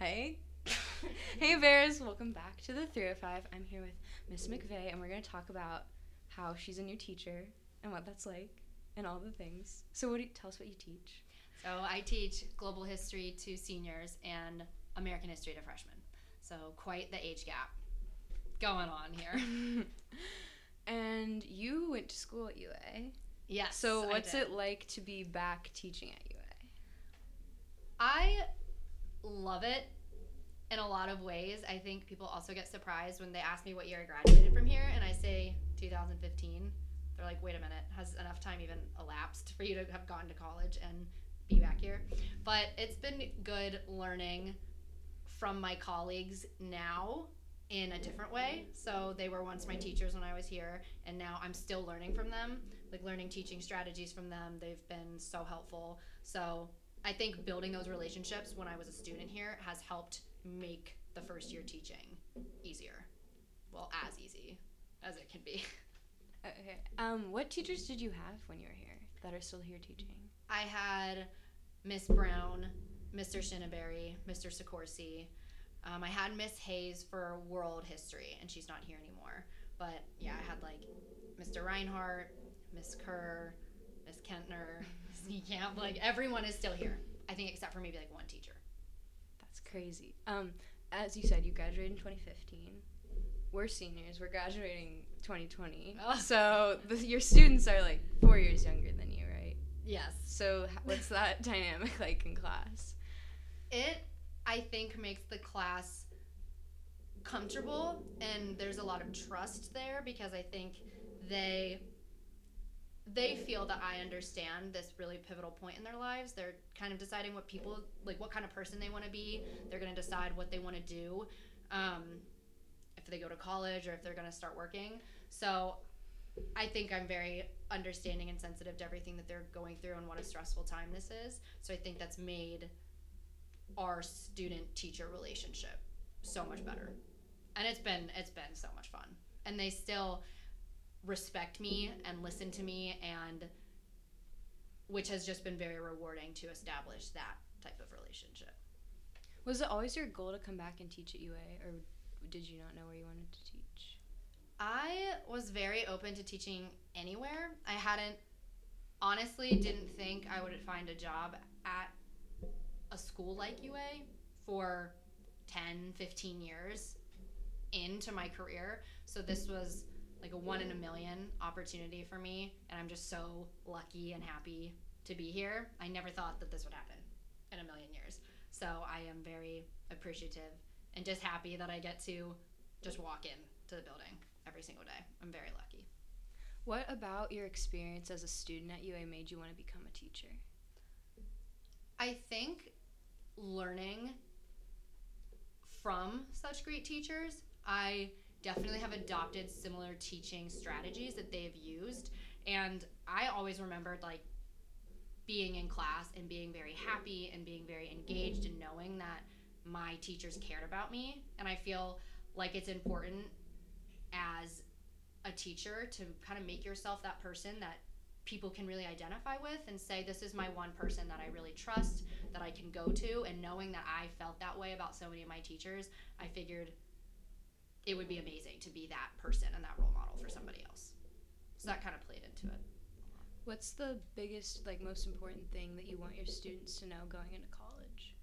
Hey. 0.00 0.38
hey 1.38 1.56
Bears, 1.56 2.00
welcome 2.00 2.32
back 2.32 2.62
to 2.62 2.72
the 2.72 2.86
305. 2.86 3.42
I'm 3.54 3.66
here 3.66 3.82
with 3.82 3.92
Miss 4.30 4.48
McVey 4.48 4.90
and 4.90 4.98
we're 4.98 5.08
going 5.08 5.20
to 5.20 5.30
talk 5.30 5.50
about 5.50 5.82
how 6.28 6.54
she's 6.54 6.78
a 6.78 6.82
new 6.82 6.96
teacher 6.96 7.44
and 7.84 7.92
what 7.92 8.06
that's 8.06 8.24
like 8.24 8.62
and 8.96 9.06
all 9.06 9.20
the 9.22 9.30
things. 9.30 9.82
So 9.92 10.08
what 10.08 10.16
do 10.16 10.22
you, 10.22 10.30
tell 10.32 10.48
us 10.48 10.58
what 10.58 10.70
you 10.70 10.74
teach? 10.78 11.22
So 11.62 11.68
I 11.86 12.00
teach 12.00 12.44
global 12.56 12.82
history 12.82 13.36
to 13.44 13.58
seniors 13.58 14.16
and 14.24 14.62
American 14.96 15.28
history 15.28 15.52
to 15.52 15.60
freshmen. 15.60 15.96
So 16.40 16.54
quite 16.78 17.12
the 17.12 17.22
age 17.22 17.44
gap 17.44 17.68
going 18.58 18.88
on 18.88 19.12
here. 19.12 19.84
and 20.86 21.44
you 21.44 21.90
went 21.90 22.08
to 22.08 22.16
school 22.16 22.48
at 22.48 22.56
UA. 22.56 23.10
Yes. 23.48 23.76
So 23.76 24.08
what's 24.08 24.32
it 24.32 24.50
like 24.50 24.86
to 24.88 25.02
be 25.02 25.24
back 25.24 25.70
teaching 25.74 26.08
at 26.08 26.22
UA? 26.30 26.40
I 28.00 28.44
love 29.22 29.62
it 29.62 29.88
in 30.70 30.78
a 30.78 30.86
lot 30.86 31.08
of 31.08 31.22
ways. 31.22 31.62
I 31.68 31.78
think 31.78 32.06
people 32.06 32.26
also 32.26 32.52
get 32.52 32.68
surprised 32.68 33.20
when 33.20 33.32
they 33.32 33.40
ask 33.40 33.64
me 33.64 33.74
what 33.74 33.88
year 33.88 34.00
I 34.02 34.06
graduated 34.06 34.54
from 34.54 34.66
here 34.66 34.90
and 34.94 35.04
I 35.04 35.12
say 35.12 35.56
2015. 35.80 36.70
They're 37.16 37.26
like, 37.26 37.42
wait 37.42 37.56
a 37.56 37.60
minute, 37.60 37.84
has 37.96 38.14
enough 38.14 38.40
time 38.40 38.60
even 38.62 38.78
elapsed 38.98 39.54
for 39.56 39.64
you 39.64 39.74
to 39.74 39.84
have 39.92 40.06
gone 40.06 40.26
to 40.28 40.34
college 40.34 40.78
and 40.82 41.06
be 41.48 41.58
back 41.58 41.78
here? 41.80 42.00
But 42.44 42.66
it's 42.78 42.96
been 42.96 43.30
good 43.42 43.80
learning 43.88 44.54
from 45.38 45.60
my 45.60 45.74
colleagues 45.74 46.46
now 46.58 47.26
in 47.70 47.92
a 47.92 47.98
different 47.98 48.32
way. 48.32 48.66
So 48.74 49.14
they 49.16 49.28
were 49.28 49.42
once 49.42 49.66
my 49.66 49.76
teachers 49.76 50.14
when 50.14 50.22
I 50.22 50.34
was 50.34 50.46
here, 50.46 50.82
and 51.06 51.16
now 51.16 51.38
I'm 51.42 51.54
still 51.54 51.84
learning 51.84 52.14
from 52.14 52.30
them, 52.30 52.58
like 52.92 53.02
learning 53.02 53.28
teaching 53.28 53.60
strategies 53.60 54.12
from 54.12 54.28
them. 54.28 54.58
They've 54.60 54.86
been 54.88 55.18
so 55.18 55.44
helpful. 55.44 56.00
So 56.22 56.68
I 57.04 57.12
think 57.12 57.44
building 57.46 57.72
those 57.72 57.88
relationships 57.88 58.52
when 58.56 58.68
I 58.68 58.76
was 58.76 58.88
a 58.88 58.92
student 58.92 59.28
here 59.28 59.58
has 59.64 59.80
helped 59.80 60.20
make 60.44 60.96
the 61.14 61.20
first 61.20 61.52
year 61.52 61.62
teaching 61.66 62.16
easier. 62.62 63.06
Well, 63.72 63.90
as 64.06 64.18
easy 64.18 64.58
as 65.02 65.16
it 65.16 65.28
can 65.30 65.40
be. 65.44 65.62
Okay. 66.42 66.78
Um, 66.96 67.30
what 67.30 67.50
teachers 67.50 67.86
did 67.86 68.00
you 68.00 68.08
have 68.08 68.34
when 68.46 68.58
you 68.58 68.64
were 68.66 68.74
here 68.74 68.96
that 69.22 69.34
are 69.34 69.42
still 69.42 69.60
here 69.60 69.76
teaching? 69.76 70.14
I 70.48 70.60
had 70.62 71.26
Miss 71.84 72.06
Brown, 72.06 72.64
Mr. 73.14 73.40
Shinneberry, 73.40 74.14
Mr. 74.26 74.46
Sikorsky. 74.46 75.26
Um, 75.84 76.02
I 76.02 76.08
had 76.08 76.34
Miss 76.36 76.58
Hayes 76.60 77.04
for 77.10 77.40
world 77.46 77.84
history, 77.84 78.38
and 78.40 78.50
she's 78.50 78.68
not 78.68 78.78
here 78.86 78.96
anymore. 79.04 79.44
But 79.78 80.02
yeah, 80.18 80.32
I 80.32 80.48
had 80.50 80.62
like 80.62 80.80
Mr. 81.38 81.62
Reinhardt, 81.62 82.30
Miss 82.74 82.94
Kerr, 82.94 83.52
Miss 84.10 84.18
Kentner, 84.28 84.84
Miss 85.28 85.48
Camp. 85.48 85.78
Like 85.78 85.98
everyone 86.02 86.44
is 86.44 86.54
still 86.54 86.72
here. 86.72 86.98
I 87.28 87.34
think 87.34 87.50
except 87.50 87.72
for 87.72 87.80
maybe 87.80 87.98
like 87.98 88.12
one 88.12 88.24
teacher. 88.26 88.52
That's 89.40 89.60
crazy. 89.60 90.14
Um, 90.26 90.50
as 90.90 91.16
you 91.16 91.22
said, 91.22 91.44
you 91.44 91.52
graduated 91.52 91.92
in 91.92 91.96
2015. 91.96 92.72
We're 93.52 93.68
seniors. 93.68 94.18
We're 94.18 94.28
graduating 94.28 95.02
2020. 95.22 95.96
Oh. 96.04 96.16
So 96.18 96.78
the, 96.88 96.96
your 96.96 97.20
students 97.20 97.68
are 97.68 97.80
like 97.82 98.00
four 98.20 98.38
years 98.38 98.64
younger 98.64 98.90
than 98.92 99.10
you, 99.10 99.24
right? 99.26 99.56
Yes. 99.84 100.12
So 100.24 100.66
what's 100.84 101.08
that 101.08 101.42
dynamic 101.42 101.92
like 102.00 102.26
in 102.26 102.34
class? 102.34 102.94
It, 103.70 103.98
I 104.46 104.60
think, 104.60 104.98
makes 104.98 105.22
the 105.30 105.38
class 105.38 106.06
comfortable 107.22 108.02
and 108.20 108.56
there's 108.58 108.78
a 108.78 108.82
lot 108.82 109.02
of 109.02 109.12
trust 109.12 109.72
there 109.74 110.02
because 110.04 110.32
I 110.32 110.42
think 110.42 110.72
they 111.28 111.80
they 113.14 113.36
feel 113.46 113.66
that 113.66 113.80
I 113.82 114.00
understand 114.00 114.72
this 114.72 114.92
really 114.98 115.18
pivotal 115.26 115.50
point 115.50 115.78
in 115.78 115.84
their 115.84 115.96
lives. 115.96 116.32
They're 116.32 116.54
kind 116.78 116.92
of 116.92 116.98
deciding 116.98 117.34
what 117.34 117.46
people 117.46 117.80
like 118.04 118.20
what 118.20 118.30
kind 118.30 118.44
of 118.44 118.54
person 118.54 118.78
they 118.80 118.88
want 118.88 119.04
to 119.04 119.10
be. 119.10 119.42
They're 119.68 119.80
going 119.80 119.94
to 119.94 120.00
decide 120.00 120.36
what 120.36 120.50
they 120.50 120.58
want 120.58 120.76
to 120.76 120.82
do. 120.82 121.26
Um, 121.72 122.02
if 122.96 123.06
they 123.06 123.18
go 123.18 123.28
to 123.28 123.36
college 123.36 123.88
or 123.88 123.92
if 123.92 124.02
they're 124.02 124.14
going 124.14 124.26
to 124.26 124.32
start 124.32 124.56
working. 124.56 124.92
So 125.30 125.76
I 126.56 126.66
think 126.66 126.92
I'm 126.92 127.06
very 127.06 127.44
understanding 127.70 128.28
and 128.28 128.40
sensitive 128.40 128.76
to 128.78 128.84
everything 128.84 129.16
that 129.16 129.26
they're 129.26 129.46
going 129.52 129.76
through 129.82 129.94
and 129.94 130.06
what 130.06 130.18
a 130.18 130.22
stressful 130.22 130.64
time 130.64 130.88
this 130.92 131.10
is. 131.26 131.40
So 131.60 131.72
I 131.72 131.76
think 131.76 131.98
that's 131.98 132.18
made 132.18 132.68
our 133.78 134.02
student 134.02 134.74
teacher 134.74 135.08
relationship 135.12 135.78
so 136.22 136.44
much 136.44 136.64
better. 136.64 136.92
And 137.56 137.66
it's 137.66 137.78
been 137.78 138.10
it's 138.16 138.30
been 138.30 138.54
so 138.54 138.68
much 138.74 138.90
fun. 138.90 139.06
And 139.46 139.58
they 139.58 139.70
still 139.70 140.22
respect 141.04 141.60
me 141.60 141.90
mm-hmm. 141.90 142.10
and 142.10 142.22
listen 142.22 142.50
to 142.52 142.62
me 142.62 142.98
and 143.02 143.44
which 144.88 145.08
has 145.08 145.24
just 145.24 145.44
been 145.44 145.56
very 145.56 145.78
rewarding 145.78 146.32
to 146.34 146.48
establish 146.48 147.08
that 147.10 147.36
type 147.62 147.80
of 147.80 147.86
relationship. 147.98 148.50
Was 149.44 149.60
it 149.60 149.68
always 149.70 149.96
your 149.96 150.06
goal 150.06 150.32
to 150.32 150.38
come 150.38 150.56
back 150.56 150.80
and 150.80 150.90
teach 150.90 151.14
at 151.14 151.20
UA, 151.20 151.64
or 151.64 151.72
did 152.28 152.48
you 152.48 152.58
not 152.58 152.74
know 152.74 152.86
where 152.86 152.96
you 152.96 153.04
wanted 153.04 153.30
to 153.32 153.52
teach? 153.52 153.98
I 154.58 155.14
was 155.28 155.50
very 155.50 155.86
open 155.86 156.14
to 156.14 156.22
teaching 156.22 156.66
anywhere. 156.94 157.52
I 157.66 157.72
hadn't 157.72 158.16
honestly 159.00 159.54
didn't 159.54 159.96
think 159.96 160.26
I 160.30 160.42
would 160.42 160.60
find 160.66 160.88
a 160.88 160.94
job 160.94 161.36
at 161.64 161.88
a 162.92 162.98
school 162.98 163.34
like 163.34 163.62
UA 163.62 164.04
for 164.44 164.92
10, 165.50 165.94
15 165.96 166.42
years 166.42 166.96
into 167.72 168.12
my 168.12 168.28
career. 168.28 168.82
So 169.04 169.22
this 169.22 169.46
was 169.46 169.84
like 170.22 170.32
a 170.32 170.36
one 170.36 170.60
in 170.60 170.70
a 170.70 170.74
million 170.74 171.28
opportunity 171.40 172.04
for 172.08 172.18
me 172.18 172.54
and 172.68 172.78
I'm 172.78 172.88
just 172.88 173.08
so 173.08 173.46
lucky 173.66 174.12
and 174.12 174.22
happy 174.22 174.74
to 175.06 175.14
be 175.14 175.30
here. 175.30 175.68
I 175.80 175.88
never 175.88 176.10
thought 176.10 176.38
that 176.40 176.50
this 176.50 176.64
would 176.64 176.74
happen 176.74 176.96
in 177.52 177.58
a 177.58 177.64
million 177.64 177.92
years. 177.92 178.20
So 178.50 178.66
I 178.66 179.00
am 179.08 179.18
very 179.24 179.66
appreciative 179.90 180.52
and 180.94 181.04
just 181.04 181.22
happy 181.22 181.56
that 181.56 181.70
I 181.70 181.78
get 181.78 182.04
to 182.04 182.34
just 182.82 182.98
walk 182.98 183.24
in 183.24 183.38
to 183.68 183.76
the 183.76 183.82
building 183.82 184.16
every 184.46 184.62
single 184.62 184.84
day. 184.84 185.04
I'm 185.22 185.32
very 185.32 185.50
lucky. 185.56 185.86
What 186.64 186.84
about 186.88 187.32
your 187.32 187.46
experience 187.46 188.10
as 188.10 188.22
a 188.22 188.28
student 188.28 188.70
at 188.72 188.82
UA 188.82 189.06
made 189.10 189.30
you 189.30 189.38
want 189.38 189.50
to 189.50 189.56
become 189.56 189.80
a 189.86 189.96
teacher? 189.96 190.28
I 191.98 192.18
think 192.28 192.72
learning 193.36 194.10
from 195.82 196.22
such 196.32 196.64
great 196.64 196.84
teachers, 196.84 197.42
I 197.66 198.10
definitely 198.42 198.78
have 198.78 198.92
adopted 198.92 199.50
similar 199.50 199.94
teaching 199.98 200.48
strategies 200.48 201.14
that 201.14 201.30
they've 201.30 201.56
used. 201.56 202.10
And 202.46 202.84
I 203.06 203.28
always 203.28 203.60
remembered 203.60 204.02
like 204.02 204.20
being 205.26 205.56
in 205.56 205.68
class 205.68 206.08
and 206.16 206.28
being 206.28 206.52
very 206.52 206.74
happy 206.86 207.30
and 207.32 207.44
being 207.44 207.64
very 207.66 207.90
engaged 207.90 208.46
and 208.46 208.58
knowing 208.58 208.98
that 208.98 209.22
my 209.64 209.94
teachers 210.00 210.38
cared 210.40 210.64
about 210.64 210.90
me. 210.90 211.22
And 211.38 211.46
I 211.46 211.56
feel 211.56 211.98
like 212.34 212.54
it's 212.54 212.68
important 212.68 213.26
as 214.12 214.62
a 215.24 215.30
teacher 215.30 215.88
to 215.92 216.02
kind 216.26 216.40
of 216.40 216.46
make 216.46 216.64
yourself 216.64 217.02
that 217.02 217.20
person 217.22 217.60
that 217.60 217.78
people 218.24 218.50
can 218.50 218.66
really 218.66 218.86
identify 218.86 219.34
with 219.42 219.60
and 219.68 219.80
say 219.80 220.02
this 220.02 220.22
is 220.22 220.34
my 220.34 220.48
one 220.54 220.70
person 220.78 221.08
that 221.08 221.18
I 221.20 221.32
really 221.34 221.52
trust 221.52 222.04
that 222.32 222.42
I 222.42 222.50
can 222.50 222.70
go 222.70 222.86
to 222.86 223.24
and 223.24 223.40
knowing 223.40 223.72
that 223.72 223.84
I 223.86 224.06
felt 224.18 224.38
that 224.40 224.58
way 224.58 224.72
about 224.72 224.94
so 224.94 225.08
many 225.08 225.22
of 225.22 225.28
my 225.28 225.40
teachers 225.40 225.88
I 226.20 226.26
figured 226.26 226.70
it 227.86 227.94
would 227.94 228.08
be 228.08 228.18
amazing 228.18 228.58
to 228.60 228.68
be 228.70 228.86
that 228.88 229.08
person 229.22 229.48
and 229.54 229.64
that 229.64 229.72
role 229.78 229.90
model 229.94 230.16
for 230.22 230.28
somebody 230.28 230.62
else 230.66 230.92
so 231.56 231.68
that 231.68 231.82
kind 231.82 231.94
of 231.94 232.06
played 232.06 232.22
into 232.24 232.46
it 232.46 232.60
What's 233.46 233.72
the 233.72 233.96
biggest, 234.14 234.66
like, 234.66 234.82
most 234.82 235.06
important 235.06 235.50
thing 235.50 235.74
that 235.74 235.86
you 235.86 235.96
want 235.96 236.14
your 236.14 236.26
students 236.26 236.78
to 236.80 236.86
know 236.86 236.96
going 237.08 237.32
into 237.34 237.48
college? 237.48 238.14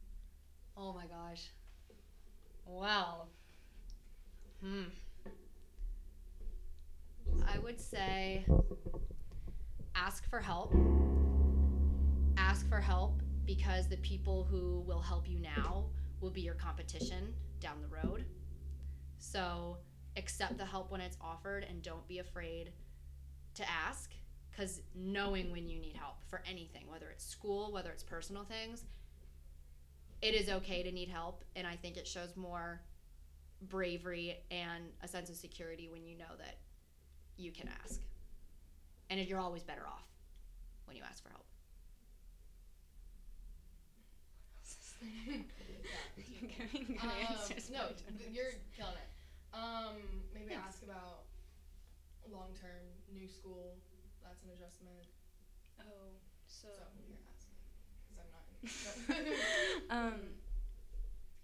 oh 0.78 0.94
my 0.94 1.06
gosh 1.08 1.50
well 2.66 3.28
hmm 4.62 4.84
I 7.46 7.60
would 7.60 7.80
say 7.80 8.46
ask 9.96 10.30
for 10.30 10.40
help. 10.40 10.74
Ask 12.38 12.68
for 12.70 12.80
help 12.80 13.22
because 13.46 13.88
the 13.88 13.98
people 13.98 14.46
who 14.50 14.82
will 14.86 15.02
help 15.02 15.28
you 15.28 15.40
now 15.40 15.86
will 16.22 16.30
be 16.30 16.42
your 16.42 16.56
competition 16.56 17.34
down 17.60 17.78
the 17.82 17.88
road. 17.88 18.26
So 19.20 19.78
accept 20.16 20.58
the 20.58 20.66
help 20.66 20.92
when 20.92 21.02
it's 21.02 21.18
offered 21.22 21.66
and 21.70 21.82
don't 21.82 22.08
be 22.08 22.20
afraid 22.20 22.72
to 23.56 23.64
ask 23.70 24.12
because 24.50 24.82
knowing 24.96 25.52
when 25.52 25.68
you 25.68 25.80
need 25.80 25.96
help 25.96 26.16
for 26.28 26.42
anything, 26.50 26.84
whether 26.88 27.10
it's 27.10 27.26
school, 27.26 27.72
whether 27.72 27.92
it's 27.92 28.04
personal 28.04 28.44
things, 28.44 28.84
it 30.22 30.34
is 30.34 30.50
okay 30.50 30.82
to 30.82 30.92
need 30.92 31.10
help. 31.10 31.44
And 31.56 31.68
I 31.68 31.76
think 31.76 31.98
it 31.98 32.08
shows 32.08 32.36
more 32.36 32.82
bravery 33.62 34.38
and 34.50 34.86
a 35.04 35.08
sense 35.08 35.30
of 35.30 35.36
security 35.36 35.90
when 35.92 36.04
you 36.04 36.18
know 36.18 36.36
that 36.40 36.58
you 37.38 37.52
can 37.52 37.70
ask. 37.84 38.02
And 39.10 39.20
you're 39.28 39.40
always 39.40 39.64
better 39.64 39.86
off 39.88 40.08
when 40.86 40.98
you 40.98 41.04
ask 41.08 41.24
for 41.24 41.30
help. 41.30 41.46
You're 45.02 46.50
giving 46.58 46.98
good 46.98 47.02
Um, 47.02 47.28
answers. 47.38 47.70
no, 47.70 47.88
but 47.88 48.02
I 48.08 48.10
don't 48.12 48.18
th- 48.20 48.30
you're 48.32 48.54
killing 48.76 48.98
it. 48.98 49.10
Um, 49.56 49.96
maybe 50.34 50.54
ask 50.54 50.84
about 50.84 51.24
long 52.30 52.50
term 52.60 52.84
new 53.14 53.28
school. 53.28 53.76
That's 54.24 54.44
an 54.44 54.50
adjustment. 54.52 55.06
Oh, 55.80 56.18
so 56.48 56.68
So 56.68 56.84
here, 57.08 57.18
ask 57.32 57.48
me, 57.48 57.56
because 58.04 58.20
I'm 58.20 58.32
not. 58.34 59.28
In, 59.28 59.90
um, 59.90 60.22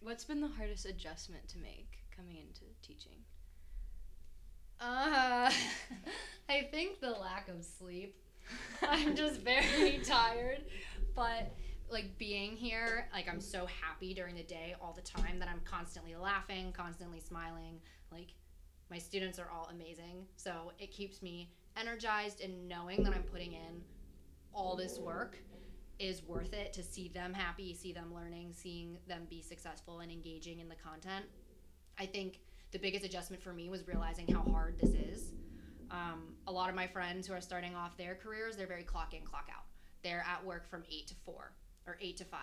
What's 0.02 0.26
been 0.26 0.42
the 0.42 0.50
hardest 0.50 0.86
adjustment 0.86 1.48
to 1.50 1.58
make 1.60 2.00
coming 2.16 2.36
into 2.36 2.66
teaching? 2.82 3.24
Uh, 4.82 5.50
I 6.50 6.62
think 6.72 7.00
the 7.00 7.12
lack 7.12 7.48
of 7.48 7.64
sleep. 7.64 8.16
I'm 8.82 9.16
just 9.16 9.40
very 9.40 10.00
tired, 10.04 10.62
but 11.16 11.56
like 11.90 12.18
being 12.18 12.56
here, 12.56 13.08
like 13.14 13.30
I'm 13.30 13.42
so 13.42 13.68
happy 13.82 14.14
during 14.14 14.36
the 14.36 14.44
day 14.44 14.76
all 14.82 14.94
the 14.94 15.02
time 15.02 15.40
that 15.40 15.48
I'm 15.48 15.62
constantly 15.64 16.16
laughing, 16.16 16.72
constantly 16.72 17.20
smiling. 17.20 17.80
Like 18.12 18.34
my 18.90 18.98
students 18.98 19.40
are 19.40 19.50
all 19.52 19.70
amazing, 19.72 20.26
so 20.36 20.72
it 20.80 20.92
keeps 20.92 21.22
me 21.22 21.52
energized 21.78 22.42
and 22.42 22.68
knowing 22.68 23.04
that 23.04 23.14
I'm 23.14 23.24
putting 23.24 23.54
in 23.54 23.82
all 24.54 24.76
this 24.76 25.00
work 25.00 25.38
is 26.00 26.24
worth 26.24 26.54
it 26.54 26.74
to 26.74 26.84
see 26.84 27.08
them 27.08 27.34
happy, 27.34 27.74
see 27.74 27.94
them 27.94 28.14
learning, 28.14 28.52
seeing 28.54 28.98
them 29.08 29.28
be 29.30 29.42
successful 29.42 30.00
and 30.00 30.12
engaging 30.12 30.60
in 30.60 30.68
the 30.68 30.76
content. 30.76 31.26
I 32.00 32.06
think 32.06 32.40
the 32.72 32.80
biggest 32.80 33.06
adjustment 33.06 33.42
for 33.42 33.54
me 33.54 33.70
was 33.70 33.88
realizing 33.88 34.28
how 34.28 34.42
hard 34.52 34.80
this 34.80 34.92
is. 34.92 35.32
Um, 35.92 36.36
a 36.48 36.52
lot 36.52 36.70
of 36.70 36.76
my 36.76 36.88
friends 36.88 37.28
who 37.28 37.34
are 37.34 37.42
starting 37.42 37.76
off 37.76 37.96
their 37.98 38.16
careers, 38.16 38.58
they're 38.58 38.68
very 38.68 38.84
clock 38.84 39.14
in, 39.14 39.22
clock 39.22 39.48
out. 39.56 39.66
They're 40.04 40.26
at 40.28 40.44
work 40.44 40.68
from 40.68 40.84
8 40.92 41.08
to 41.08 41.16
4 41.24 41.54
or 41.88 41.98
8 42.00 42.18
to 42.18 42.26
5, 42.26 42.40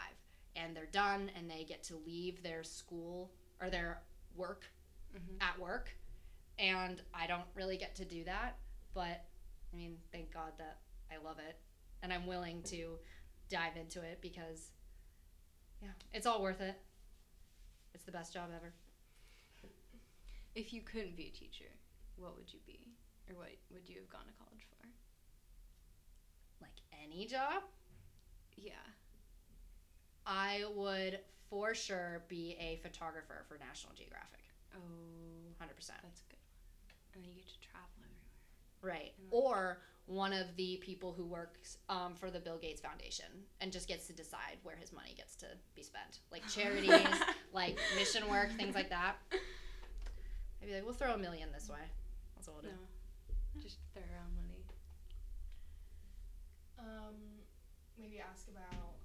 and 0.56 0.76
they're 0.76 0.86
done 0.86 1.30
and 1.36 1.50
they 1.50 1.64
get 1.64 1.82
to 1.84 1.96
leave 1.96 2.42
their 2.42 2.62
school 2.64 3.30
or 3.60 3.70
their 3.70 4.02
work 4.34 4.64
Mhm. 5.14 5.40
at 5.40 5.58
work. 5.58 5.90
And 6.58 7.02
I 7.14 7.26
don't 7.26 7.48
really 7.54 7.76
get 7.78 7.94
to 7.96 8.04
do 8.04 8.24
that, 8.24 8.58
but 8.92 9.24
I 9.72 9.76
mean, 9.76 10.02
thank 10.12 10.30
God 10.32 10.56
that 10.58 10.82
I 11.10 11.16
love 11.18 11.38
it 11.38 11.56
and 12.02 12.12
I'm 12.12 12.26
willing 12.26 12.62
to 12.64 12.98
dive 13.48 13.76
into 13.76 14.02
it 14.02 14.20
because, 14.20 14.72
yeah, 15.80 15.92
it's 16.12 16.26
all 16.26 16.42
worth 16.42 16.60
it. 16.60 16.76
It's 17.94 18.04
the 18.04 18.12
best 18.12 18.32
job 18.32 18.50
ever. 18.54 18.74
If 20.54 20.72
you 20.72 20.82
couldn't 20.82 21.16
be 21.16 21.28
a 21.28 21.30
teacher, 21.30 21.70
what 22.16 22.36
would 22.36 22.52
you 22.52 22.60
be? 22.66 22.92
Or 23.28 23.36
what 23.36 23.50
would 23.70 23.88
you 23.88 24.00
have 24.00 24.10
gone 24.10 24.26
to 24.26 24.32
college 24.32 24.66
for? 24.68 24.88
Like 26.60 26.80
any 26.92 27.26
job, 27.26 27.62
Yeah. 28.56 28.84
I 30.26 30.64
would 30.74 31.20
for 31.48 31.74
sure 31.74 32.22
be 32.28 32.56
a 32.60 32.78
photographer 32.82 33.44
for 33.48 33.58
National 33.58 33.92
Geographic. 33.94 34.40
Oh, 34.74 34.78
100%. 35.64 35.66
that's 35.76 36.22
a 36.22 36.30
good 36.30 36.38
one. 36.38 37.14
And 37.14 37.24
then 37.24 37.30
you 37.30 37.36
get 37.38 37.48
to 37.48 37.60
travel 37.60 37.88
everywhere. 37.98 38.96
Right. 39.00 39.12
Or 39.30 39.78
one 40.06 40.32
of 40.32 40.54
the 40.56 40.78
people 40.82 41.12
who 41.12 41.24
works 41.24 41.78
um, 41.88 42.14
for 42.14 42.30
the 42.30 42.40
Bill 42.40 42.58
Gates 42.58 42.80
Foundation 42.80 43.26
and 43.60 43.72
just 43.72 43.88
gets 43.88 44.06
to 44.08 44.12
decide 44.12 44.58
where 44.62 44.76
his 44.76 44.92
money 44.92 45.14
gets 45.16 45.34
to 45.36 45.46
be 45.74 45.82
spent. 45.82 46.20
Like 46.32 46.46
charities, 46.48 46.92
like 47.52 47.78
mission 47.96 48.28
work, 48.28 48.50
things 48.56 48.74
like 48.74 48.90
that. 48.90 49.16
I'd 50.62 50.66
be 50.66 50.74
like, 50.74 50.84
we'll 50.84 50.94
throw 50.94 51.14
a 51.14 51.18
million 51.18 51.50
this 51.52 51.68
way. 51.68 51.82
That's 52.34 52.48
what 52.48 52.62
we'll 52.62 52.70
do. 52.72 52.76
No. 53.56 53.60
Just 53.62 53.78
throw 53.92 54.02
around 54.02 54.34
money. 54.36 54.64
Um, 56.78 57.14
maybe 57.98 58.20
ask 58.20 58.48
about 58.48 58.72
m- 58.72 58.99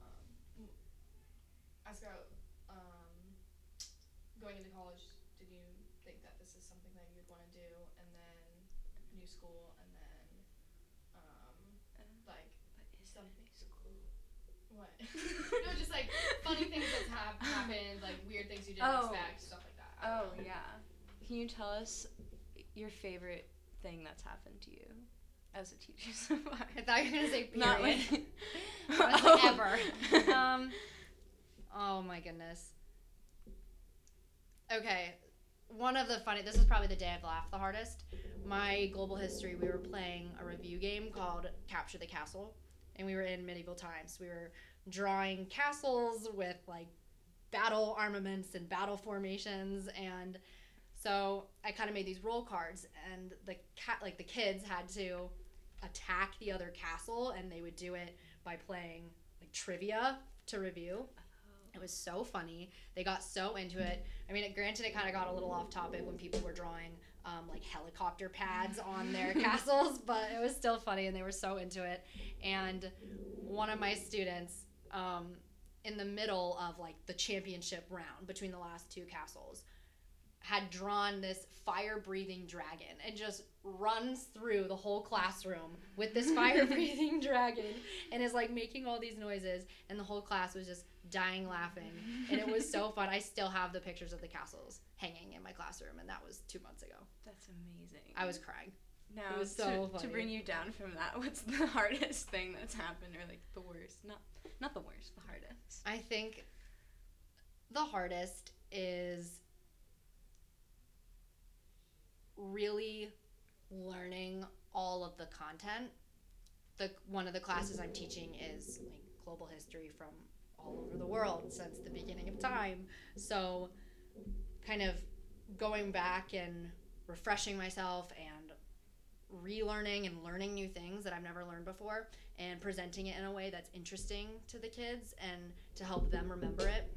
ask 1.87 2.01
about 2.03 2.27
um, 2.69 3.13
going 4.41 4.57
into 4.61 4.69
college. 4.73 5.01
Did 5.39 5.49
you 5.51 5.63
think 6.03 6.21
that 6.25 6.35
this 6.41 6.55
is 6.57 6.63
something 6.65 6.91
that 6.97 7.05
you 7.11 7.15
would 7.21 7.29
want 7.29 7.43
to 7.45 7.51
do, 7.53 7.69
and 8.01 8.07
then 8.15 8.41
new 9.15 9.27
school, 9.27 9.75
and 9.81 9.89
then 9.97 10.27
um, 11.15 11.55
Uh, 11.99 12.05
like 12.27 12.49
What 12.91 13.01
is 13.03 13.09
Some- 13.09 13.29
in 13.37 13.45
a 13.47 13.55
school? 13.55 14.01
what? 14.75 14.91
no, 15.65 15.69
just 15.77 15.91
like 15.91 16.09
funny 16.43 16.65
things 16.67 16.85
that's 16.91 17.09
hap- 17.11 17.39
happened, 17.41 18.01
like 18.01 18.17
weird 18.27 18.47
things 18.49 18.67
you 18.67 18.75
didn't 18.75 18.89
Oh. 18.91 19.07
expect, 19.11 19.41
stuff 19.41 19.61
like 19.63 19.77
that. 19.77 19.93
I 20.01 20.03
Oh, 20.19 20.25
don't 20.35 20.37
know. 20.37 20.43
yeah. 20.51 20.79
Can 21.25 21.35
you 21.37 21.47
tell 21.47 21.69
us 21.69 22.07
your 22.75 22.89
favorite 22.89 23.47
thing 23.81 24.03
that's 24.03 24.21
happened 24.21 24.59
to 24.61 24.71
you 24.71 24.85
as 25.55 25.71
a 25.71 25.77
teacher 25.77 26.11
so 26.13 26.35
far? 26.37 26.57
I 26.77 26.81
thought 26.81 27.05
you 27.05 27.11
were 27.11 27.17
gonna 27.17 27.29
say 27.29 27.43
period. 27.45 27.57
Not 27.57 27.81
like 27.81 27.99
I 28.89 29.11
was 29.15 29.23
like, 29.23 29.43
ever. 29.45 30.31
um, 30.33 30.71
oh 31.75 32.01
my 32.01 32.19
goodness. 32.19 32.71
Okay, 34.75 35.13
one 35.67 35.95
of 35.97 36.07
the 36.07 36.19
funny. 36.19 36.41
This 36.41 36.55
is 36.55 36.65
probably 36.65 36.87
the 36.87 36.95
day 36.95 37.13
I've 37.15 37.23
laughed 37.23 37.51
the 37.51 37.57
hardest. 37.57 38.05
My 38.45 38.89
global 38.93 39.15
history. 39.15 39.55
We 39.55 39.67
were 39.67 39.77
playing 39.77 40.29
a 40.41 40.45
review 40.45 40.77
game 40.77 41.09
called 41.11 41.49
Capture 41.67 41.97
the 41.97 42.07
Castle, 42.07 42.55
and 42.95 43.05
we 43.05 43.15
were 43.15 43.23
in 43.23 43.45
medieval 43.45 43.75
times. 43.75 44.17
We 44.19 44.27
were 44.27 44.51
drawing 44.89 45.45
castles 45.47 46.29
with 46.33 46.57
like 46.67 46.87
battle 47.51 47.95
armaments 47.97 48.55
and 48.55 48.67
battle 48.67 48.97
formations 48.97 49.87
and 49.97 50.37
so 50.93 51.45
I 51.63 51.71
kind 51.71 51.89
of 51.89 51.93
made 51.93 52.05
these 52.05 52.23
roll 52.23 52.43
cards 52.43 52.85
and 53.13 53.33
the 53.45 53.55
cat 53.75 53.99
like 54.01 54.17
the 54.17 54.23
kids 54.23 54.63
had 54.63 54.89
to 54.89 55.29
attack 55.83 56.33
the 56.39 56.51
other 56.51 56.73
castle 56.75 57.31
and 57.31 57.51
they 57.51 57.61
would 57.61 57.75
do 57.75 57.93
it 57.93 58.17
by 58.43 58.57
playing 58.57 59.03
like 59.39 59.51
trivia 59.53 60.17
to 60.47 60.59
review. 60.59 61.05
It 61.75 61.81
was 61.81 61.91
so 61.91 62.23
funny. 62.23 62.71
They 62.95 63.03
got 63.03 63.23
so 63.23 63.55
into 63.55 63.79
it. 63.79 64.05
I 64.29 64.33
mean, 64.33 64.43
it, 64.43 64.55
granted, 64.55 64.85
it 64.85 64.93
kind 64.93 65.07
of 65.07 65.13
got 65.13 65.27
a 65.27 65.33
little 65.33 65.51
off 65.51 65.69
topic 65.69 66.01
when 66.05 66.15
people 66.15 66.39
were 66.39 66.53
drawing 66.53 66.91
um, 67.25 67.47
like 67.49 67.63
helicopter 67.63 68.29
pads 68.29 68.79
on 68.79 69.11
their 69.11 69.33
castles, 69.41 69.99
but 69.99 70.29
it 70.35 70.39
was 70.39 70.55
still 70.55 70.77
funny 70.77 71.07
and 71.07 71.15
they 71.15 71.23
were 71.23 71.31
so 71.31 71.57
into 71.57 71.83
it. 71.83 72.05
And 72.43 72.91
one 73.41 73.69
of 73.69 73.79
my 73.79 73.93
students, 73.93 74.65
um, 74.91 75.35
in 75.83 75.97
the 75.97 76.05
middle 76.05 76.57
of 76.59 76.79
like 76.79 76.95
the 77.05 77.13
championship 77.13 77.85
round 77.89 78.25
between 78.25 78.51
the 78.51 78.57
last 78.57 78.91
two 78.91 79.05
castles, 79.05 79.63
had 80.45 80.69
drawn 80.69 81.21
this 81.21 81.47
fire 81.65 81.97
breathing 81.97 82.45
dragon 82.47 82.95
and 83.03 83.15
just 83.15 83.41
runs 83.63 84.25
through 84.25 84.67
the 84.67 84.75
whole 84.75 85.01
classroom 85.01 85.75
with 85.95 86.13
this 86.13 86.29
fire 86.35 86.67
breathing 86.67 87.19
dragon 87.19 87.73
and 88.11 88.21
is 88.21 88.33
like 88.33 88.51
making 88.51 88.85
all 88.85 88.99
these 88.99 89.17
noises 89.17 89.65
and 89.89 89.99
the 89.99 90.03
whole 90.03 90.21
class 90.21 90.53
was 90.53 90.67
just 90.67 90.85
dying 91.09 91.47
laughing 91.47 91.91
and 92.29 92.39
it 92.39 92.47
was 92.47 92.71
so 92.71 92.89
fun 92.95 93.09
i 93.09 93.17
still 93.17 93.49
have 93.49 93.73
the 93.73 93.79
pictures 93.79 94.13
of 94.13 94.21
the 94.21 94.27
castles 94.27 94.81
hanging 94.97 95.33
in 95.33 95.41
my 95.41 95.51
classroom 95.51 95.97
and 95.99 96.07
that 96.07 96.23
was 96.23 96.41
two 96.47 96.59
months 96.59 96.83
ago 96.83 96.95
That's 97.25 97.47
amazing. 97.47 98.13
i 98.15 98.25
was 98.27 98.37
crying 98.37 98.71
now 99.15 99.39
was 99.39 99.55
to, 99.55 99.61
so 99.63 99.89
to 99.99 100.07
bring 100.07 100.29
you 100.29 100.43
down 100.43 100.71
from 100.71 100.91
that. 100.95 101.11
What's 101.17 101.41
the 101.41 101.65
hardest 101.67 102.29
thing 102.29 102.53
that's 102.59 102.73
happened, 102.73 103.15
or 103.15 103.25
like 103.29 103.39
the 103.53 103.61
worst? 103.61 104.03
Not 104.05 104.17
not 104.59 104.73
the 104.73 104.81
worst, 104.81 105.15
the 105.15 105.21
hardest. 105.21 105.83
i 105.85 105.97
think 105.97 106.45
the 107.71 107.83
hardest 107.83 108.51
is 108.71 109.39
really 112.37 113.09
learning 113.71 114.45
all 114.73 115.03
of 115.03 115.17
the 115.17 115.25
content 115.25 115.89
the 116.77 116.91
one 117.09 117.27
of 117.27 117.33
the 117.33 117.39
classes 117.39 117.79
i'm 117.79 117.91
teaching 117.91 118.35
is 118.35 118.79
like 118.91 119.01
global 119.23 119.45
history 119.47 119.89
from 119.97 120.07
all 120.59 120.85
over 120.85 120.97
the 120.97 121.05
world 121.07 121.51
since 121.51 121.79
the 121.79 121.89
beginning 121.89 122.27
of 122.27 122.39
time 122.39 122.85
so 123.15 123.69
kind 124.65 124.81
of 124.81 124.95
going 125.57 125.91
back 125.91 126.33
and 126.33 126.71
refreshing 127.07 127.57
myself 127.57 128.11
and 128.17 128.51
relearning 129.43 130.05
and 130.05 130.23
learning 130.23 130.53
new 130.53 130.67
things 130.67 131.03
that 131.03 131.13
I've 131.13 131.23
never 131.23 131.45
learned 131.45 131.65
before 131.65 132.07
and 132.39 132.59
presenting 132.59 133.07
it 133.07 133.17
in 133.17 133.25
a 133.25 133.31
way 133.31 133.49
that's 133.49 133.69
interesting 133.73 134.27
to 134.49 134.59
the 134.59 134.67
kids 134.67 135.13
and 135.19 135.51
to 135.75 135.83
help 135.85 136.11
them 136.11 136.29
remember 136.29 136.67
it. 136.67 136.91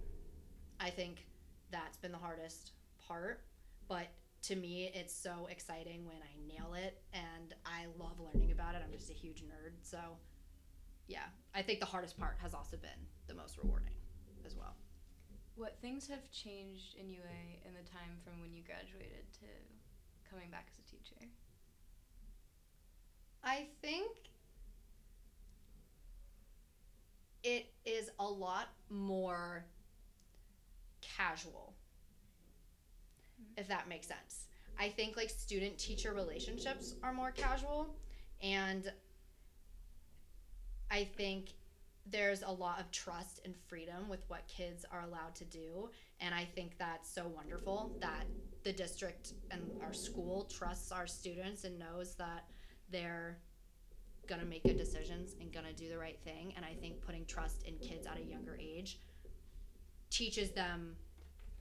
I 0.80 0.90
think 0.90 1.26
that's 1.70 1.96
been 1.96 2.12
the 2.12 2.18
hardest 2.18 2.72
part, 3.06 3.40
but 3.88 4.08
to 4.48 4.56
me 4.56 4.90
it's 4.94 5.14
so 5.14 5.46
exciting 5.50 6.06
when 6.06 6.16
I 6.16 6.32
nail 6.48 6.72
it 6.72 7.02
and 7.12 7.54
I 7.66 7.84
love 7.98 8.18
learning 8.18 8.50
about 8.50 8.74
it. 8.74 8.80
I'm 8.82 8.92
just 8.92 9.10
a 9.10 9.12
huge 9.14 9.42
nerd. 9.42 9.72
So 9.82 9.98
yeah, 11.06 11.28
I 11.54 11.60
think 11.60 11.80
the 11.80 11.86
hardest 11.86 12.18
part 12.18 12.38
has 12.40 12.54
also 12.54 12.78
been 12.78 13.06
the 13.26 13.34
most 13.34 13.58
rewarding 13.62 13.92
as 14.46 14.56
well. 14.56 14.74
What 15.56 15.76
things 15.82 16.08
have 16.08 16.30
changed 16.30 16.96
in 16.96 17.10
UA 17.10 17.66
in 17.66 17.74
the 17.74 17.90
time 17.90 18.16
from 18.24 18.40
when 18.40 18.54
you 18.54 18.62
graduated 18.62 19.30
to 19.34 19.46
coming 20.30 20.50
back 20.50 20.68
as 20.70 20.78
a 20.78 20.90
teacher? 20.90 21.28
I 23.44 23.66
think 23.82 24.16
it 27.42 27.66
is 27.84 28.10
a 28.18 28.26
lot 28.26 28.68
more 28.88 29.66
casual, 31.02 31.74
if 33.58 33.68
that 33.68 33.88
makes 33.88 34.06
sense. 34.06 34.46
I 34.78 34.88
think 34.88 35.16
like 35.16 35.28
student 35.28 35.76
teacher 35.76 36.12
relationships 36.14 36.94
are 37.02 37.12
more 37.12 37.32
casual, 37.32 37.96
and 38.40 38.90
I 40.90 41.04
think 41.04 41.50
there's 42.10 42.42
a 42.42 42.50
lot 42.50 42.80
of 42.80 42.90
trust 42.90 43.40
and 43.44 43.54
freedom 43.66 44.08
with 44.08 44.20
what 44.28 44.46
kids 44.48 44.86
are 44.90 45.02
allowed 45.02 45.34
to 45.34 45.44
do. 45.44 45.90
And 46.20 46.34
I 46.34 46.44
think 46.44 46.78
that's 46.78 47.12
so 47.12 47.26
wonderful 47.26 47.92
that 48.00 48.24
the 48.64 48.72
district 48.72 49.34
and 49.50 49.62
our 49.82 49.92
school 49.92 50.44
trusts 50.44 50.90
our 50.90 51.06
students 51.06 51.64
and 51.64 51.78
knows 51.78 52.14
that 52.14 52.44
they're 52.90 53.36
gonna 54.26 54.44
make 54.44 54.62
good 54.62 54.78
decisions 54.78 55.34
and 55.40 55.52
gonna 55.52 55.72
do 55.72 55.88
the 55.88 55.98
right 55.98 56.18
thing. 56.24 56.54
And 56.56 56.64
I 56.64 56.74
think 56.80 57.02
putting 57.02 57.26
trust 57.26 57.64
in 57.64 57.76
kids 57.76 58.06
at 58.06 58.16
a 58.16 58.22
younger 58.22 58.56
age 58.58 59.00
teaches 60.08 60.50
them 60.52 60.96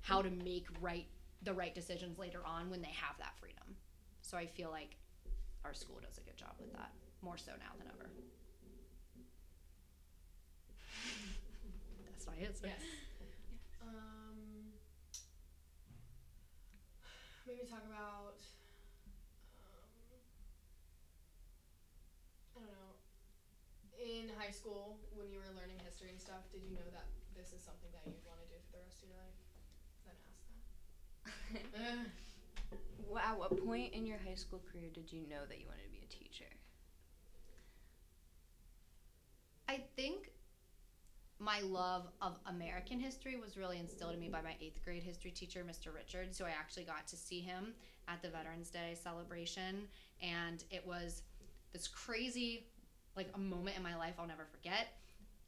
how 0.01 0.21
to 0.21 0.29
make 0.29 0.67
right 0.79 1.07
the 1.43 1.53
right 1.53 1.73
decisions 1.73 2.17
later 2.17 2.41
on 2.45 2.69
when 2.69 2.81
they 2.81 2.91
have 2.93 3.17
that 3.19 3.33
freedom. 3.39 3.75
So 4.21 4.37
I 4.37 4.45
feel 4.45 4.69
like 4.69 4.97
our 5.65 5.73
school 5.73 5.99
does 6.01 6.17
a 6.17 6.21
good 6.21 6.37
job 6.37 6.53
with 6.59 6.71
that, 6.73 6.91
more 7.21 7.37
so 7.37 7.51
now 7.59 7.73
than 7.77 7.87
ever. 7.93 8.09
That's 12.11 12.27
my 12.27 12.33
answer. 12.45 12.67
Yes. 12.67 12.81
Um, 13.81 14.73
maybe 17.45 17.65
talk 17.69 17.83
about. 17.87 18.37
Um, 19.57 20.21
I 22.55 22.59
don't 22.59 22.67
know. 22.71 22.93
In 23.97 24.29
high 24.37 24.51
school, 24.51 24.99
when 25.15 25.31
you 25.31 25.39
were 25.39 25.51
learning 25.57 25.79
history 25.83 26.09
and 26.09 26.19
stuff, 26.21 26.45
did 26.51 26.61
you 26.63 26.75
know 26.75 26.87
that 26.93 27.07
this 27.35 27.51
is 27.53 27.61
something 27.61 27.89
that 27.93 28.03
you'd 28.05 28.23
want 28.25 28.39
to 28.41 28.47
do 28.47 28.57
for 28.69 28.77
the 28.77 28.83
rest 28.85 29.01
of 29.03 29.09
your 29.09 29.17
life? 29.19 29.37
Then 30.05 30.15
ask. 30.29 30.46
At 33.19 33.39
what 33.39 33.65
point 33.65 33.93
in 33.93 34.05
your 34.05 34.17
high 34.17 34.35
school 34.35 34.61
career 34.71 34.89
did 34.93 35.11
you 35.11 35.21
know 35.29 35.45
that 35.49 35.59
you 35.59 35.65
wanted 35.65 35.83
to 35.83 35.89
be 35.89 36.03
a 36.03 36.07
teacher? 36.07 36.45
I 39.67 39.81
think 39.95 40.31
my 41.39 41.61
love 41.61 42.07
of 42.21 42.35
American 42.47 42.99
history 42.99 43.35
was 43.35 43.57
really 43.57 43.79
instilled 43.79 44.13
in 44.13 44.19
me 44.19 44.29
by 44.29 44.41
my 44.41 44.55
eighth 44.61 44.83
grade 44.83 45.03
history 45.03 45.31
teacher, 45.31 45.63
Mr. 45.63 45.93
Richard. 45.93 46.35
So 46.35 46.45
I 46.45 46.49
actually 46.49 46.83
got 46.83 47.07
to 47.07 47.15
see 47.15 47.41
him 47.41 47.73
at 48.07 48.21
the 48.21 48.29
Veterans 48.29 48.69
Day 48.69 48.95
celebration, 49.01 49.87
and 50.21 50.63
it 50.71 50.85
was 50.85 51.23
this 51.73 51.87
crazy, 51.87 52.67
like 53.15 53.29
a 53.35 53.39
moment 53.39 53.77
in 53.77 53.83
my 53.83 53.95
life 53.95 54.15
I'll 54.17 54.27
never 54.27 54.45
forget. 54.45 54.87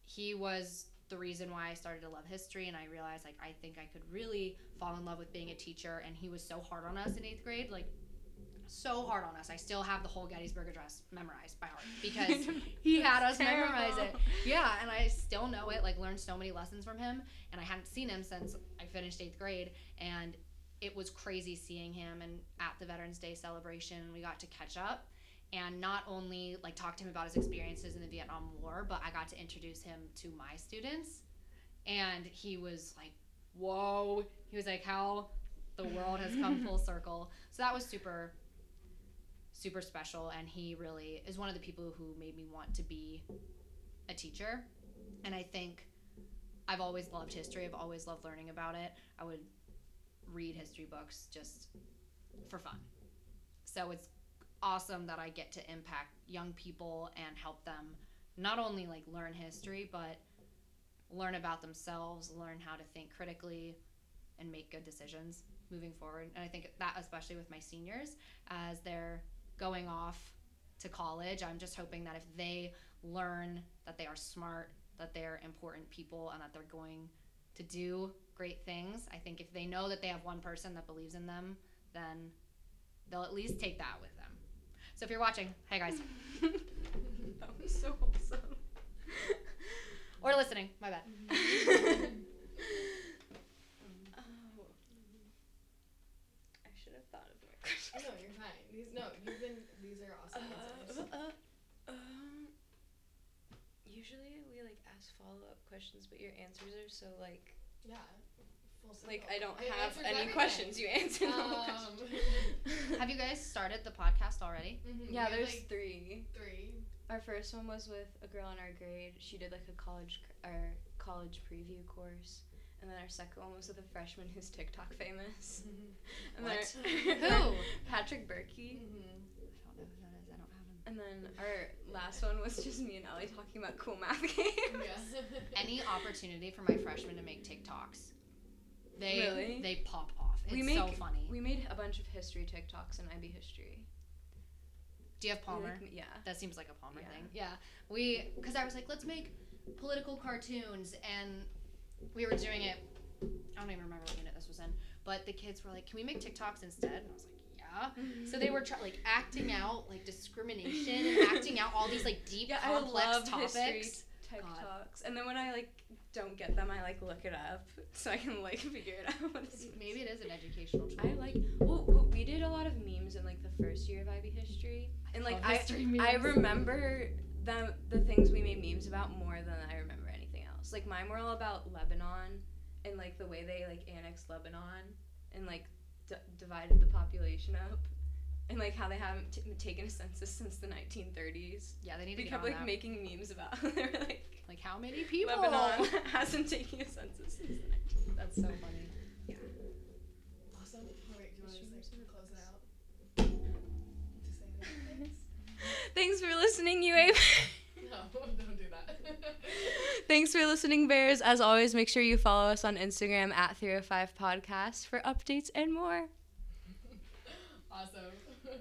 He 0.05 0.33
was 0.33 0.85
the 1.09 1.17
reason 1.17 1.51
why 1.51 1.69
I 1.69 1.73
started 1.73 2.01
to 2.01 2.09
love 2.09 2.25
history, 2.29 2.67
and 2.67 2.77
I 2.77 2.85
realized 2.91 3.25
like 3.25 3.37
I 3.41 3.53
think 3.61 3.77
I 3.77 3.85
could 3.85 4.01
really 4.11 4.57
fall 4.79 4.95
in 4.95 5.05
love 5.05 5.17
with 5.17 5.31
being 5.33 5.49
a 5.49 5.55
teacher. 5.55 6.03
And 6.05 6.15
he 6.15 6.29
was 6.29 6.43
so 6.43 6.61
hard 6.69 6.85
on 6.85 6.97
us 6.97 7.17
in 7.17 7.25
eighth 7.25 7.43
grade, 7.43 7.71
like 7.71 7.87
so 8.67 9.03
hard 9.03 9.23
on 9.23 9.35
us. 9.35 9.49
I 9.49 9.55
still 9.55 9.81
have 9.81 10.03
the 10.03 10.09
whole 10.09 10.27
Gettysburg 10.27 10.67
Address 10.69 11.01
memorized 11.11 11.59
by 11.59 11.67
heart 11.67 11.83
because 12.01 12.47
he 12.83 13.01
had 13.01 13.23
us 13.23 13.39
memorize 13.39 13.97
it. 13.97 14.15
Yeah, 14.45 14.71
and 14.81 14.89
I 14.89 15.07
still 15.07 15.47
know 15.47 15.69
it. 15.69 15.83
Like 15.83 15.99
learned 15.99 16.19
so 16.19 16.37
many 16.37 16.51
lessons 16.51 16.85
from 16.85 16.97
him, 16.97 17.21
and 17.51 17.59
I 17.59 17.63
hadn't 17.63 17.87
seen 17.87 18.09
him 18.09 18.23
since 18.23 18.55
I 18.79 18.85
finished 18.85 19.21
eighth 19.21 19.39
grade, 19.39 19.71
and 19.99 20.35
it 20.81 20.95
was 20.95 21.09
crazy 21.09 21.55
seeing 21.55 21.93
him 21.93 22.21
and 22.21 22.39
at 22.59 22.73
the 22.79 22.85
Veterans 22.85 23.17
Day 23.17 23.35
celebration. 23.35 23.97
We 24.13 24.21
got 24.21 24.39
to 24.39 24.47
catch 24.47 24.77
up, 24.77 25.07
and 25.53 25.79
not 25.81 26.03
only 26.07 26.57
like 26.63 26.75
talk 26.75 26.95
to 26.97 27.03
him 27.03 27.09
about 27.09 27.25
his 27.25 27.35
experiences 27.35 27.95
in 27.95 28.01
the 28.01 28.07
Vietnam 28.07 28.49
War, 28.61 28.85
but 28.87 29.01
I 29.05 29.11
got 29.11 29.27
to 29.29 29.39
introduce 29.39 29.81
him 29.83 29.99
to 30.17 30.27
my 30.37 30.55
students, 30.55 31.21
and 31.87 32.25
he 32.25 32.57
was 32.57 32.93
like, 32.97 33.11
"Whoa!" 33.57 34.25
He 34.49 34.57
was 34.57 34.65
like, 34.65 34.83
"How 34.83 35.27
the 35.75 35.85
world 35.85 36.19
has 36.19 36.35
come 36.35 36.63
full 36.63 36.77
circle." 36.91 37.31
So 37.51 37.63
that 37.63 37.73
was 37.73 37.85
super 37.85 38.31
super 39.59 39.81
special. 39.81 40.31
And 40.37 40.47
he 40.47 40.75
really 40.79 41.21
is 41.27 41.37
one 41.37 41.49
of 41.49 41.53
the 41.53 41.59
people 41.59 41.93
who 41.97 42.15
made 42.19 42.35
me 42.35 42.45
want 42.51 42.73
to 42.75 42.81
be 42.81 43.23
a 44.07 44.13
teacher. 44.13 44.63
And 45.25 45.35
i 45.35 45.43
think 45.43 45.85
i've 46.67 46.81
always 46.81 47.11
loved 47.11 47.33
history. 47.33 47.65
I've 47.65 47.73
always 47.73 48.07
loved 48.07 48.23
learning 48.23 48.49
about 48.49 48.75
it. 48.75 48.91
I 49.19 49.23
would 49.25 49.39
read 50.31 50.55
history 50.55 50.87
books 50.89 51.27
just 51.31 51.67
for 52.47 52.59
fun. 52.59 52.77
So 53.65 53.91
it's 53.91 54.07
awesome 54.61 55.05
that 55.07 55.19
i 55.19 55.29
get 55.29 55.51
to 55.51 55.71
impact 55.71 56.13
young 56.27 56.51
people 56.53 57.09
and 57.15 57.37
help 57.37 57.63
them 57.65 57.95
not 58.37 58.59
only 58.59 58.85
like 58.85 59.03
learn 59.07 59.33
history 59.33 59.89
but 59.91 60.17
learn 61.11 61.35
about 61.35 61.61
themselves 61.61 62.31
learn 62.35 62.59
how 62.63 62.75
to 62.75 62.83
think 62.93 63.09
critically 63.15 63.77
and 64.39 64.51
make 64.51 64.71
good 64.71 64.85
decisions 64.85 65.43
moving 65.71 65.91
forward 65.99 66.29
and 66.35 66.43
i 66.43 66.47
think 66.47 66.69
that 66.79 66.93
especially 66.99 67.35
with 67.35 67.49
my 67.49 67.59
seniors 67.59 68.15
as 68.49 68.79
they're 68.81 69.23
going 69.59 69.87
off 69.87 70.31
to 70.79 70.89
college. 70.89 71.43
I'm 71.43 71.59
just 71.59 71.75
hoping 71.75 72.03
that 72.05 72.15
if 72.15 72.23
they 72.35 72.73
learn 73.03 73.61
that 73.85 73.97
they 73.97 74.07
are 74.07 74.15
smart, 74.15 74.71
that 74.97 75.13
they're 75.13 75.39
important 75.43 75.89
people, 75.89 76.31
and 76.33 76.41
that 76.41 76.53
they're 76.53 76.63
going 76.71 77.09
to 77.55 77.63
do 77.63 78.11
great 78.35 78.63
things, 78.65 79.07
I 79.13 79.17
think 79.17 79.41
if 79.41 79.53
they 79.53 79.65
know 79.65 79.89
that 79.89 80.01
they 80.01 80.07
have 80.07 80.23
one 80.23 80.39
person 80.39 80.73
that 80.75 80.87
believes 80.87 81.15
in 81.15 81.25
them, 81.25 81.57
then 81.93 82.31
they'll 83.09 83.23
at 83.23 83.33
least 83.33 83.59
take 83.59 83.77
that 83.79 83.97
with 84.01 84.15
them. 84.15 84.31
So 84.99 85.05
if 85.05 85.11
you're 85.11 85.23
watching, 85.23 85.55
hey 85.71 85.79
guys, 85.79 85.95
that 87.39 87.47
was 87.55 87.71
so 87.71 87.95
wholesome. 88.03 88.43
or 90.21 90.35
listening, 90.35 90.67
my 90.83 90.89
bad. 90.91 91.07
Oh. 91.07 91.31
I 96.67 96.75
should 96.75 96.99
have 96.99 97.07
thought 97.15 97.31
of 97.31 97.39
more 97.39 97.55
questions. 97.63 98.03
no, 98.03 98.11
you're 98.19 98.35
fine. 98.35 98.59
These 98.75 98.91
no, 98.91 99.07
you've 99.23 99.39
been. 99.39 99.63
These 99.79 100.03
are 100.03 100.11
awesome 100.19 100.43
answers. 100.83 100.99
Uh, 100.99 101.15
uh, 101.15 101.31
um, 101.95 102.51
usually 103.87 104.43
we 104.51 104.59
like 104.67 104.83
ask 104.91 105.15
follow 105.15 105.47
up 105.47 105.63
questions, 105.71 106.11
but 106.11 106.19
your 106.19 106.35
answers 106.43 106.75
are 106.75 106.91
so 106.91 107.07
like 107.23 107.55
Yeah. 107.87 108.03
Full 108.89 109.09
like 109.09 109.21
circle. 109.21 109.35
I 109.35 109.39
don't 109.39 109.59
It 109.61 109.71
have 109.71 109.97
any 110.03 110.07
everything. 110.09 110.33
questions. 110.33 110.79
You 110.79 110.87
answered 111.01 111.29
all 111.29 111.49
the 111.49 111.55
Um, 111.55 111.63
questions. 111.65 112.97
Have 112.99 113.09
you 113.09 113.17
guys 113.17 113.39
started 113.43 113.79
the 113.83 113.91
podcast 113.91 114.41
already? 114.41 114.79
Mm-hmm. 114.87 115.13
yeah, 115.13 115.23
have, 115.25 115.31
there's 115.31 115.53
like, 115.53 115.69
three. 115.69 116.25
three. 116.35 116.73
Our 117.09 117.19
first 117.21 117.53
one 117.55 117.65
was 117.67 117.87
with 117.87 118.07
a 118.23 118.27
girl 118.27 118.49
in 118.51 118.57
our 118.59 118.71
grade. 118.77 119.13
She 119.19 119.37
did 119.37 119.51
like 119.51 119.65
a 119.69 119.77
college 119.81 120.21
cr- 120.25 120.47
our 120.49 120.61
college 120.97 121.41
preview 121.51 121.85
course. 121.87 122.41
And 122.81 122.89
then 122.89 122.97
our 123.01 123.09
second 123.09 123.41
one 123.43 123.51
was 123.55 123.67
with 123.67 123.77
a 123.79 123.87
freshman 123.91 124.27
who's 124.33 124.49
TikTok 124.49 124.93
famous. 124.95 125.63
And 126.37 126.45
then 126.47 126.57
What? 126.57 127.31
Who? 127.31 127.53
Patrick 127.89 128.27
Berkey. 128.27 128.79
Mhm. 128.79 129.19
I 129.67 129.73
don't 129.75 129.77
know 129.77 129.85
who 129.89 129.99
that 130.01 130.15
is. 130.21 130.27
I 130.31 130.37
don't 130.37 130.53
have 130.53 130.65
him. 130.65 130.79
And 130.87 130.95
then 130.97 131.31
our 131.37 131.67
last 131.93 132.23
one 132.23 132.39
was 132.41 132.63
just 132.63 132.79
me 132.79 132.95
and 132.97 133.05
Ellie 133.05 133.27
talking 133.35 133.61
about 133.61 133.77
cool 133.77 133.97
math 133.97 134.21
games. 134.21 134.35
Yeah. 134.73 135.39
Any 135.55 135.81
opportunity 135.83 136.51
for 136.51 136.61
my 136.71 136.77
freshman 136.77 137.15
to 137.17 137.21
make 137.21 137.43
TikToks, 137.43 138.13
they 138.99 139.19
Really? 139.19 139.61
they 139.61 139.75
pop 139.85 140.11
off. 140.19 140.39
It's 140.45 140.53
We 140.53 140.75
so 140.75 140.87
funny. 140.87 141.27
We 141.29 141.39
made 141.39 141.67
a 141.69 141.75
bunch 141.75 141.99
of 141.99 142.07
history 142.07 142.45
TikToks 142.45 142.99
in 142.99 143.05
IB 143.15 143.27
history. 143.27 143.79
Do 145.19 145.27
you 145.27 145.33
have 145.33 145.43
Palmer? 145.43 145.77
like, 145.81 145.91
yeah. 145.93 146.03
That 146.25 146.39
seems 146.39 146.57
like 146.57 146.69
a 146.69 146.73
Palmer 146.73 147.01
Yeah. 147.01 147.07
thing. 147.09 147.29
Yeah. 147.33 147.49
We, 147.89 148.31
because 148.35 148.55
I 148.55 148.63
was 148.65 148.73
like, 148.73 148.85
let's 148.87 149.05
make 149.05 149.31
political 149.77 150.15
cartoons, 150.15 150.95
and 151.19 151.43
we 152.15 152.25
were 152.25 152.35
doing 152.37 152.61
it. 152.63 152.77
I 153.21 153.61
don't 153.61 153.69
even 153.71 153.83
remember 153.83 154.05
what 154.05 154.17
unit 154.17 154.33
this 154.33 154.47
was 154.47 154.59
in, 154.59 154.73
but 155.03 155.25
the 155.25 155.33
kids 155.33 155.61
were 155.63 155.71
like, 155.71 155.85
"Can 155.85 155.97
we 155.97 156.03
make 156.03 156.21
TikToks 156.21 156.63
instead?" 156.63 156.93
And 157.03 157.05
I 157.09 157.13
was 157.13 157.25
like, 157.25 157.57
"Yeah." 157.57 158.25
So 158.31 158.39
they 158.39 158.49
were 158.49 158.61
try- 158.61 158.79
like 158.79 158.99
acting 159.05 159.51
out 159.51 159.89
like 159.89 160.05
discrimination 160.05 161.05
and 161.05 161.19
acting 161.35 161.59
out 161.59 161.71
all 161.75 161.89
these 161.89 162.05
like 162.05 162.25
deep, 162.25 162.47
Yeah, 162.49 162.61
complex 162.61 163.29
topics. 163.29 164.03
TikToks. 164.33 165.05
And 165.05 165.15
then 165.15 165.25
when 165.25 165.37
I 165.37 165.51
like 165.51 165.69
don't 166.13 166.37
get 166.37 166.55
them, 166.55 166.69
I 166.71 166.81
like 166.81 167.01
look 167.01 167.23
it 167.23 167.33
up 167.33 167.67
so 167.93 168.11
I 168.11 168.17
can 168.17 168.41
like 168.41 168.59
figure 168.75 168.95
it 169.03 169.09
out. 169.09 169.33
what 169.33 169.43
it's 169.43 169.65
Maybe 169.79 170.01
it 170.01 170.09
is 170.09 170.21
an 170.21 170.31
educational 170.31 170.87
tool. 170.87 170.97
I 171.03 171.13
like 171.13 171.37
well, 171.59 172.07
we 172.11 172.23
did 172.23 172.41
a 172.43 172.49
lot 172.49 172.65
of 172.67 172.73
memes 172.85 173.15
in 173.15 173.23
like 173.25 173.41
the 173.43 173.63
first 173.63 173.87
year 173.89 174.01
of 174.01 174.09
IB 174.09 174.31
history, 174.35 174.89
and 175.13 175.23
like 175.23 175.37
I 175.45 175.61
I 175.69 175.81
memes. 176.17 176.23
remember 176.23 177.09
the 177.45 177.73
the 177.89 177.99
things 177.99 178.31
we 178.31 178.41
made 178.41 178.61
memes 178.63 178.87
about 178.87 179.17
more 179.17 179.39
than 179.45 179.55
I 179.71 179.77
remember 179.77 180.09
anything 180.13 180.43
else. 180.55 180.73
Like 180.73 180.85
mine 180.87 181.09
were 181.09 181.17
all 181.17 181.31
about 181.33 181.71
Lebanon 181.73 182.41
and 182.85 182.97
like 182.97 183.17
the 183.17 183.25
way 183.25 183.43
they 183.43 183.65
like 183.67 183.81
annexed 183.89 184.29
Lebanon 184.29 184.83
and 185.33 185.45
like 185.45 185.65
d- 186.07 186.15
divided 186.37 186.79
the 186.81 186.87
population 186.87 187.55
up. 187.55 187.79
And 188.49 188.57
like 188.57 188.75
how 188.75 188.89
they 188.89 188.95
haven't 188.97 189.31
t- 189.31 189.41
taken 189.59 189.85
a 189.85 189.89
census 189.89 190.31
since 190.31 190.57
the 190.57 190.67
1930s. 190.67 191.73
Yeah, 191.83 191.97
they 191.97 192.05
need 192.05 192.15
to 192.15 192.17
We 192.17 192.23
get 192.23 192.29
kept 192.31 192.43
on 192.43 192.49
like 192.49 192.57
that. 192.59 192.65
making 192.65 193.03
memes 193.03 193.29
about. 193.31 193.61
they 193.61 193.69
were 193.83 193.89
like 193.99 194.25
Like 194.47 194.59
how 194.59 194.77
many 194.79 195.03
people? 195.03 195.35
Lebanon 195.39 195.87
hasn't 196.11 196.49
taken 196.49 196.81
a 196.81 196.87
census 196.87 197.35
since 197.35 197.47
the 197.47 197.53
1930s. 197.55 198.15
That's 198.17 198.35
so 198.35 198.41
funny. 198.41 198.89
Yeah. 199.27 199.35
Awesome. 200.59 200.81
Wait, 201.17 201.35
do 201.35 201.41
you 201.41 201.47
want 201.47 201.51
to 201.51 201.53
Streamers 201.53 201.85
just 201.85 201.93
like 201.93 202.01
and 202.01 202.07
close 202.09 202.31
it 202.31 202.39
out? 202.41 202.59
Just 204.25 204.39
say. 204.99 205.09
Thanks 205.93 206.19
for 206.21 206.27
listening, 206.35 206.81
UA. 206.83 207.11
No, 207.91 207.97
don't 208.13 208.57
do 208.57 208.65
that. 208.71 208.99
Thanks 210.07 210.31
for 210.31 210.45
listening, 210.45 210.87
Bears. 210.87 211.21
As 211.21 211.39
always, 211.41 211.75
make 211.75 211.89
sure 211.89 212.01
you 212.01 212.17
follow 212.17 212.49
us 212.51 212.63
on 212.65 212.77
Instagram 212.77 213.31
at 213.33 213.57
305 213.57 214.13
Podcast 214.19 214.87
for 214.87 214.99
updates 215.01 215.49
and 215.55 215.71
more. 215.73 216.07
awesome. 217.71 218.11